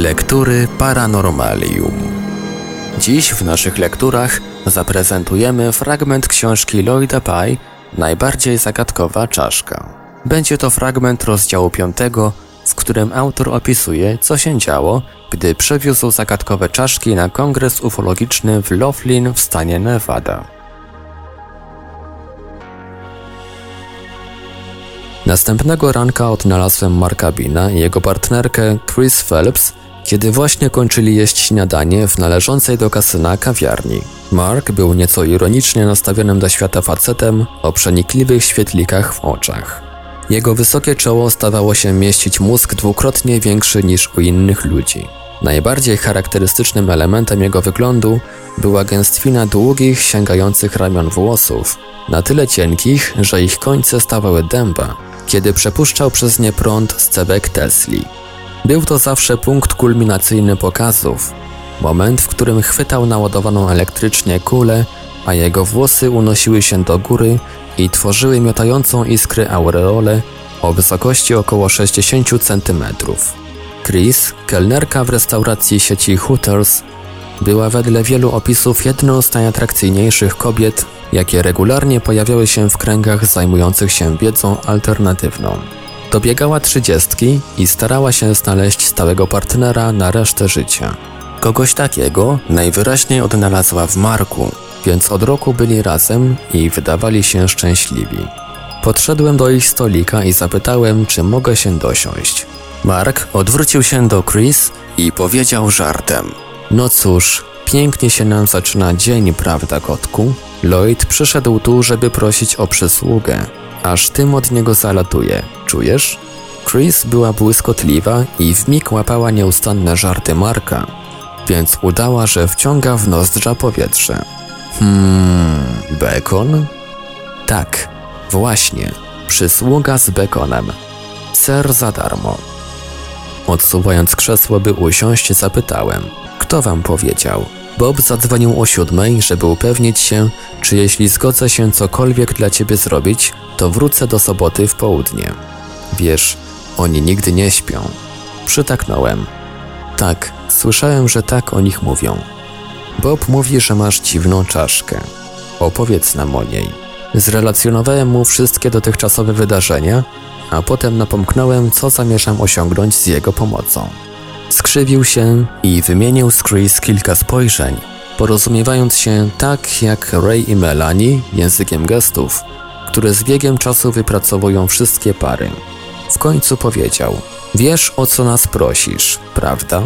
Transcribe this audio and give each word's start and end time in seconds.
Lektury 0.00 0.68
Paranormalium. 0.78 1.92
Dziś 2.98 3.34
w 3.34 3.42
naszych 3.42 3.78
lekturach 3.78 4.40
zaprezentujemy 4.66 5.72
fragment 5.72 6.28
książki 6.28 6.82
Lloyda 6.82 7.20
Pye 7.20 7.56
Najbardziej 7.98 8.58
zagadkowa 8.58 9.28
czaszka. 9.28 9.94
Będzie 10.24 10.58
to 10.58 10.70
fragment 10.70 11.24
rozdziału 11.24 11.70
5, 11.70 11.96
w 12.66 12.74
którym 12.74 13.12
autor 13.12 13.48
opisuje, 13.48 14.18
co 14.18 14.38
się 14.38 14.58
działo, 14.58 15.02
gdy 15.30 15.54
przewiózł 15.54 16.10
zagadkowe 16.10 16.68
czaszki 16.68 17.14
na 17.14 17.28
kongres 17.28 17.80
ufologiczny 17.80 18.62
w 18.62 18.70
Laughlin 18.70 19.34
w 19.34 19.40
stanie 19.40 19.78
Nevada. 19.78 20.44
Następnego 25.26 25.92
ranka 25.92 26.30
odnalazłem 26.30 26.98
Marka 26.98 27.32
Bina 27.32 27.70
i 27.70 27.78
jego 27.78 28.00
partnerkę 28.00 28.78
Chris 28.94 29.22
Phelps, 29.22 29.80
kiedy 30.10 30.30
właśnie 30.32 30.70
kończyli 30.70 31.16
jeść 31.16 31.38
śniadanie 31.38 32.08
w 32.08 32.18
należącej 32.18 32.78
do 32.78 32.90
kasyna 32.90 33.36
kawiarni. 33.36 34.00
Mark 34.32 34.72
był 34.72 34.94
nieco 34.94 35.24
ironicznie 35.24 35.86
nastawionym 35.86 36.38
do 36.38 36.48
świata 36.48 36.82
facetem 36.82 37.46
o 37.62 37.72
przenikliwych 37.72 38.44
świetlikach 38.44 39.14
w 39.14 39.24
oczach. 39.24 39.82
Jego 40.30 40.54
wysokie 40.54 40.94
czoło 40.94 41.30
stawało 41.30 41.74
się 41.74 41.92
mieścić 41.92 42.40
mózg 42.40 42.74
dwukrotnie 42.74 43.40
większy 43.40 43.82
niż 43.82 44.10
u 44.16 44.20
innych 44.20 44.64
ludzi. 44.64 45.06
Najbardziej 45.42 45.96
charakterystycznym 45.96 46.90
elementem 46.90 47.42
jego 47.42 47.62
wyglądu 47.62 48.20
była 48.58 48.84
gęstwina 48.84 49.46
długich, 49.46 50.00
sięgających 50.00 50.76
ramion 50.76 51.08
włosów, 51.08 51.78
na 52.08 52.22
tyle 52.22 52.48
cienkich, 52.48 53.14
że 53.20 53.42
ich 53.42 53.58
końce 53.58 54.00
stawały 54.00 54.42
dęba, 54.42 54.96
kiedy 55.26 55.52
przepuszczał 55.52 56.10
przez 56.10 56.38
nie 56.38 56.52
prąd 56.52 56.94
z 56.98 57.08
cewek 57.08 57.48
Tesli. 57.48 58.04
Był 58.64 58.82
to 58.82 58.98
zawsze 58.98 59.36
punkt 59.36 59.74
kulminacyjny 59.74 60.56
pokazów, 60.56 61.32
moment, 61.80 62.20
w 62.20 62.28
którym 62.28 62.62
chwytał 62.62 63.06
naładowaną 63.06 63.68
elektrycznie 63.68 64.40
kulę, 64.40 64.84
a 65.26 65.34
jego 65.34 65.64
włosy 65.64 66.10
unosiły 66.10 66.62
się 66.62 66.84
do 66.84 66.98
góry 66.98 67.38
i 67.78 67.90
tworzyły 67.90 68.40
miotającą 68.40 69.04
iskry 69.04 69.50
aureole 69.50 70.22
o 70.62 70.72
wysokości 70.72 71.34
około 71.34 71.68
60 71.68 72.28
cm. 72.42 72.84
Chris, 73.84 74.32
kelnerka 74.46 75.04
w 75.04 75.10
restauracji 75.10 75.80
sieci 75.80 76.16
Hooters, 76.16 76.82
była 77.40 77.70
wedle 77.70 78.02
wielu 78.02 78.30
opisów 78.30 78.84
jedną 78.84 79.22
z 79.22 79.34
najatrakcyjniejszych 79.34 80.36
kobiet, 80.36 80.86
jakie 81.12 81.42
regularnie 81.42 82.00
pojawiały 82.00 82.46
się 82.46 82.70
w 82.70 82.78
kręgach 82.78 83.26
zajmujących 83.26 83.92
się 83.92 84.16
wiedzą 84.16 84.60
alternatywną. 84.60 85.79
Dobiegała 86.12 86.60
trzydziestki 86.60 87.40
i 87.58 87.66
starała 87.66 88.12
się 88.12 88.34
znaleźć 88.34 88.86
stałego 88.86 89.26
partnera 89.26 89.92
na 89.92 90.10
resztę 90.10 90.48
życia. 90.48 90.96
Kogoś 91.40 91.74
takiego 91.74 92.38
najwyraźniej 92.48 93.20
odnalazła 93.20 93.86
w 93.86 93.96
Marku, 93.96 94.52
więc 94.86 95.12
od 95.12 95.22
roku 95.22 95.54
byli 95.54 95.82
razem 95.82 96.36
i 96.54 96.70
wydawali 96.70 97.22
się 97.22 97.48
szczęśliwi. 97.48 98.26
Podszedłem 98.82 99.36
do 99.36 99.50
ich 99.50 99.68
stolika 99.68 100.24
i 100.24 100.32
zapytałem, 100.32 101.06
czy 101.06 101.22
mogę 101.22 101.56
się 101.56 101.78
dosiąść. 101.78 102.46
Mark 102.84 103.28
odwrócił 103.32 103.82
się 103.82 104.08
do 104.08 104.22
Chris 104.22 104.72
i 104.96 105.12
powiedział 105.12 105.70
żartem: 105.70 106.32
No 106.70 106.88
cóż, 106.88 107.44
pięknie 107.64 108.10
się 108.10 108.24
nam 108.24 108.46
zaczyna 108.46 108.94
dzień, 108.94 109.34
prawda, 109.34 109.80
kotku? 109.80 110.34
Lloyd 110.62 111.06
przyszedł 111.06 111.60
tu, 111.60 111.82
żeby 111.82 112.10
prosić 112.10 112.56
o 112.56 112.66
przysługę. 112.66 113.59
Aż 113.82 114.08
tym 114.08 114.34
od 114.34 114.50
niego 114.50 114.74
zalatuje, 114.74 115.42
czujesz? 115.66 116.18
Chris 116.70 117.04
była 117.04 117.32
błyskotliwa 117.32 118.24
i 118.38 118.54
w 118.54 118.68
mig 118.68 118.92
łapała 118.92 119.30
nieustanne 119.30 119.96
żarty 119.96 120.34
Marka, 120.34 120.86
więc 121.48 121.78
udała, 121.82 122.26
że 122.26 122.48
wciąga 122.48 122.96
w 122.96 123.08
nozdrza 123.08 123.54
powietrze. 123.54 124.24
Hmm, 124.78 125.64
bekon? 126.00 126.66
Tak, 127.46 127.88
właśnie, 128.30 128.92
przysługa 129.28 129.98
z 129.98 130.10
bekonem. 130.10 130.72
Ser 131.32 131.72
za 131.72 131.92
darmo. 131.92 132.38
Odsuwając 133.46 134.16
krzesło, 134.16 134.60
by 134.60 134.72
usiąść, 134.72 135.32
zapytałem, 135.32 136.02
kto 136.38 136.62
wam 136.62 136.82
powiedział? 136.82 137.44
Bob 137.80 138.00
zadzwonił 138.00 138.60
o 138.60 138.66
siódmej, 138.66 139.22
żeby 139.22 139.46
upewnić 139.46 139.98
się, 139.98 140.28
czy 140.60 140.76
jeśli 140.76 141.08
zgodzę 141.08 141.50
się 141.50 141.72
cokolwiek 141.72 142.34
dla 142.34 142.50
ciebie 142.50 142.76
zrobić, 142.76 143.32
to 143.56 143.70
wrócę 143.70 144.06
do 144.06 144.18
soboty 144.18 144.68
w 144.68 144.74
południe. 144.74 145.32
Wiesz, 145.98 146.36
oni 146.76 147.02
nigdy 147.02 147.32
nie 147.32 147.50
śpią. 147.50 147.80
Przytaknąłem. 148.46 149.26
Tak, 149.96 150.32
słyszałem, 150.48 151.08
że 151.08 151.22
tak 151.22 151.54
o 151.54 151.60
nich 151.60 151.82
mówią. 151.82 152.18
Bob 152.98 153.28
mówi, 153.28 153.60
że 153.60 153.74
masz 153.74 154.00
dziwną 154.00 154.44
czaszkę. 154.44 155.00
Opowiedz 155.60 156.14
nam 156.14 156.36
o 156.36 156.44
niej. 156.44 156.70
Zrelacjonowałem 157.14 158.08
mu 158.08 158.24
wszystkie 158.24 158.70
dotychczasowe 158.70 159.32
wydarzenia, 159.32 160.04
a 160.50 160.62
potem 160.62 160.98
napomknąłem, 160.98 161.70
co 161.70 161.90
zamierzam 161.90 162.40
osiągnąć 162.40 162.94
z 162.94 163.06
jego 163.06 163.32
pomocą. 163.32 163.88
Skrzywił 164.50 165.04
się 165.04 165.46
i 165.62 165.82
wymienił 165.82 166.30
z 166.30 166.42
Chris 166.42 166.80
kilka 166.80 167.14
spojrzeń, 167.14 167.76
porozumiewając 168.18 168.96
się 168.96 169.30
tak 169.38 169.82
jak 169.82 170.12
Ray 170.12 170.50
i 170.50 170.56
Melanie 170.56 171.20
językiem 171.32 171.86
gestów, 171.86 172.40
które 172.88 173.14
z 173.14 173.24
biegiem 173.24 173.58
czasu 173.58 173.92
wypracowują 173.92 174.66
wszystkie 174.66 175.14
pary. 175.14 175.50
W 176.10 176.18
końcu 176.18 176.56
powiedział: 176.56 177.20
Wiesz 177.54 177.92
o 177.96 178.06
co 178.06 178.24
nas 178.24 178.46
prosisz, 178.46 179.18
prawda? 179.34 179.82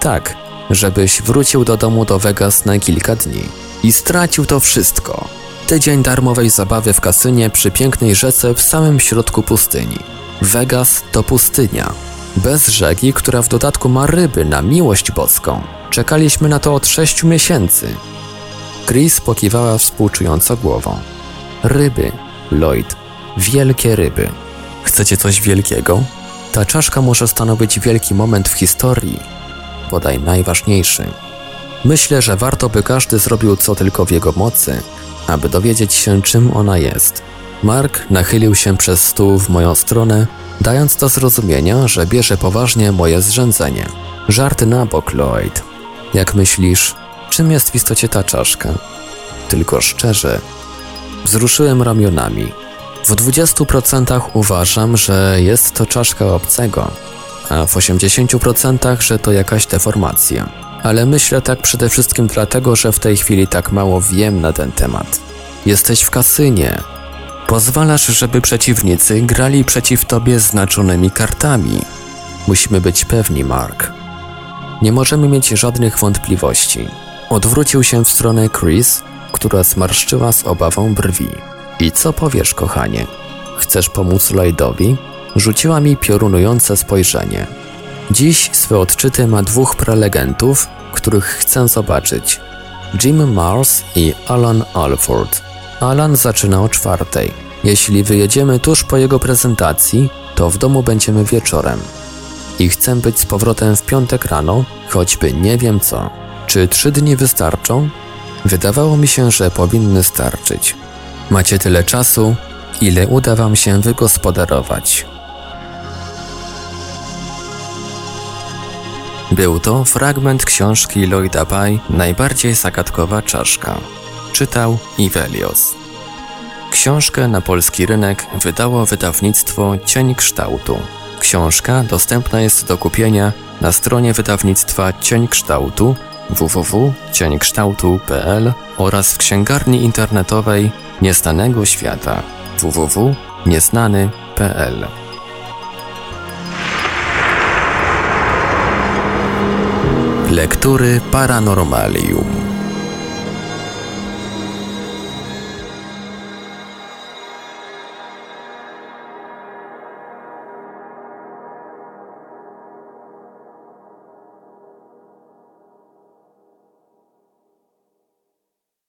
Tak, 0.00 0.34
żebyś 0.70 1.22
wrócił 1.22 1.64
do 1.64 1.76
domu 1.76 2.04
do 2.04 2.18
Vegas 2.18 2.64
na 2.64 2.78
kilka 2.78 3.16
dni. 3.16 3.42
I 3.82 3.92
stracił 3.92 4.46
to 4.46 4.60
wszystko. 4.60 5.28
Tydzień 5.66 6.02
darmowej 6.02 6.50
zabawy 6.50 6.92
w 6.92 7.00
kasynie 7.00 7.50
przy 7.50 7.70
pięknej 7.70 8.14
rzece 8.14 8.54
w 8.54 8.62
samym 8.62 9.00
środku 9.00 9.42
pustyni. 9.42 9.98
Vegas 10.42 11.02
to 11.12 11.22
pustynia. 11.22 11.92
Bez 12.36 12.68
rzeki, 12.68 13.12
która 13.12 13.42
w 13.42 13.48
dodatku 13.48 13.88
ma 13.88 14.06
ryby 14.06 14.44
na 14.44 14.62
miłość 14.62 15.12
boską. 15.12 15.62
Czekaliśmy 15.90 16.48
na 16.48 16.58
to 16.58 16.74
od 16.74 16.86
sześciu 16.86 17.26
miesięcy. 17.26 17.94
Chris 18.86 19.20
pokiwała 19.20 19.78
współczująco 19.78 20.56
głową. 20.56 20.98
Ryby, 21.62 22.12
Lloyd. 22.50 22.96
Wielkie 23.36 23.96
ryby. 23.96 24.28
Chcecie 24.82 25.16
coś 25.16 25.40
wielkiego? 25.40 26.02
Ta 26.52 26.64
czaszka 26.64 27.02
może 27.02 27.28
stanowić 27.28 27.80
wielki 27.80 28.14
moment 28.14 28.48
w 28.48 28.52
historii. 28.52 29.20
Bodaj 29.90 30.20
najważniejszy. 30.20 31.04
Myślę, 31.84 32.22
że 32.22 32.36
warto 32.36 32.68
by 32.68 32.82
każdy 32.82 33.18
zrobił 33.18 33.56
co 33.56 33.74
tylko 33.74 34.04
w 34.04 34.10
jego 34.10 34.32
mocy, 34.36 34.82
aby 35.26 35.48
dowiedzieć 35.48 35.94
się, 35.94 36.22
czym 36.22 36.56
ona 36.56 36.78
jest. 36.78 37.22
Mark 37.62 38.10
nachylił 38.10 38.54
się 38.54 38.76
przez 38.76 39.02
stół 39.02 39.38
w 39.38 39.48
moją 39.48 39.74
stronę, 39.74 40.26
dając 40.68 40.96
do 40.96 41.08
zrozumienia, 41.08 41.88
że 41.88 42.06
bierze 42.06 42.36
poważnie 42.36 42.92
moje 42.92 43.22
zrzędzenie. 43.22 43.86
Żarty 44.28 44.66
na 44.66 44.86
bok, 44.86 45.14
Lloyd. 45.14 45.62
Jak 46.14 46.34
myślisz, 46.34 46.94
czym 47.30 47.50
jest 47.50 47.70
w 47.70 47.74
istocie 47.74 48.08
ta 48.08 48.24
czaszka? 48.24 48.68
Tylko 49.48 49.80
szczerze. 49.80 50.40
Wzruszyłem 51.24 51.82
ramionami. 51.82 52.52
W 53.04 53.10
20% 53.10 54.20
uważam, 54.34 54.96
że 54.96 55.36
jest 55.38 55.74
to 55.74 55.86
czaszka 55.86 56.26
obcego, 56.26 56.90
a 57.48 57.66
w 57.66 57.74
80% 57.74 59.00
że 59.00 59.18
to 59.18 59.32
jakaś 59.32 59.66
deformacja. 59.66 60.48
Ale 60.82 61.06
myślę 61.06 61.42
tak 61.42 61.62
przede 61.62 61.88
wszystkim 61.88 62.26
dlatego, 62.26 62.76
że 62.76 62.92
w 62.92 63.00
tej 63.00 63.16
chwili 63.16 63.46
tak 63.46 63.72
mało 63.72 64.00
wiem 64.00 64.40
na 64.40 64.52
ten 64.52 64.72
temat. 64.72 65.20
Jesteś 65.66 66.02
w 66.02 66.10
kasynie. 66.10 66.97
Pozwalasz, 67.48 68.06
żeby 68.06 68.40
przeciwnicy 68.40 69.22
grali 69.22 69.64
przeciw 69.64 70.04
tobie 70.04 70.40
znaczonymi 70.40 71.10
kartami. 71.10 71.82
Musimy 72.48 72.80
być 72.80 73.04
pewni, 73.04 73.44
Mark. 73.44 73.92
Nie 74.82 74.92
możemy 74.92 75.28
mieć 75.28 75.48
żadnych 75.48 75.98
wątpliwości. 75.98 76.88
Odwrócił 77.30 77.82
się 77.82 78.04
w 78.04 78.10
stronę 78.10 78.48
Chris, 78.60 79.02
która 79.32 79.62
zmarszczyła 79.62 80.32
z 80.32 80.44
obawą 80.44 80.94
brwi. 80.94 81.28
I 81.80 81.92
co 81.92 82.12
powiesz, 82.12 82.54
kochanie? 82.54 83.06
Chcesz 83.58 83.88
pomóc 83.88 84.30
Lloydowi? 84.30 84.96
Rzuciła 85.36 85.80
mi 85.80 85.96
piorunujące 85.96 86.76
spojrzenie. 86.76 87.46
Dziś 88.10 88.50
swe 88.52 88.78
odczyty 88.78 89.26
ma 89.26 89.42
dwóch 89.42 89.76
prelegentów, 89.76 90.68
których 90.92 91.24
chcę 91.24 91.68
zobaczyć. 91.68 92.40
Jim 93.04 93.32
Mars 93.32 93.82
i 93.94 94.14
Alan 94.26 94.64
Alford. 94.74 95.47
Alan 95.80 96.16
zaczyna 96.16 96.62
o 96.62 96.68
czwartej. 96.68 97.32
Jeśli 97.64 98.04
wyjedziemy 98.04 98.60
tuż 98.60 98.84
po 98.84 98.96
jego 98.96 99.18
prezentacji, 99.18 100.10
to 100.34 100.50
w 100.50 100.58
domu 100.58 100.82
będziemy 100.82 101.24
wieczorem. 101.24 101.80
I 102.58 102.68
chcę 102.68 102.96
być 102.96 103.18
z 103.18 103.26
powrotem 103.26 103.76
w 103.76 103.82
piątek 103.82 104.24
rano, 104.24 104.64
choćby 104.88 105.32
nie 105.32 105.58
wiem 105.58 105.80
co. 105.80 106.10
Czy 106.46 106.68
trzy 106.68 106.92
dni 106.92 107.16
wystarczą? 107.16 107.88
Wydawało 108.44 108.96
mi 108.96 109.08
się, 109.08 109.30
że 109.30 109.50
powinny 109.50 110.02
starczyć. 110.02 110.76
Macie 111.30 111.58
tyle 111.58 111.84
czasu, 111.84 112.34
ile 112.80 113.06
uda 113.06 113.36
wam 113.36 113.56
się 113.56 113.80
wygospodarować. 113.80 115.06
Był 119.32 119.60
to 119.60 119.84
fragment 119.84 120.44
książki 120.44 121.06
Lloyda 121.06 121.46
Pye 121.46 121.78
Najbardziej 121.90 122.54
zagadkowa 122.54 123.22
czaszka. 123.22 123.76
Czytał 124.38 124.78
Ivelios. 124.98 125.74
Książkę 126.70 127.28
na 127.28 127.40
polski 127.40 127.86
rynek 127.86 128.26
wydało 128.42 128.86
wydawnictwo 128.86 129.74
Cień 129.84 130.14
Kształtu. 130.14 130.78
Książka 131.20 131.82
dostępna 131.82 132.40
jest 132.40 132.66
do 132.66 132.78
kupienia 132.78 133.32
na 133.60 133.72
stronie 133.72 134.12
wydawnictwa 134.12 134.92
Cień 134.92 135.28
Kształtu 135.28 135.96
www.cieńkształtu.pl 136.30 138.52
oraz 138.76 139.14
w 139.14 139.18
księgarni 139.18 139.84
internetowej 139.84 140.70
Nieznanego 141.02 141.64
Świata 141.64 142.22
www.nieznany.pl 142.58 144.86
Lektury 150.30 151.00
Paranormalium 151.10 152.37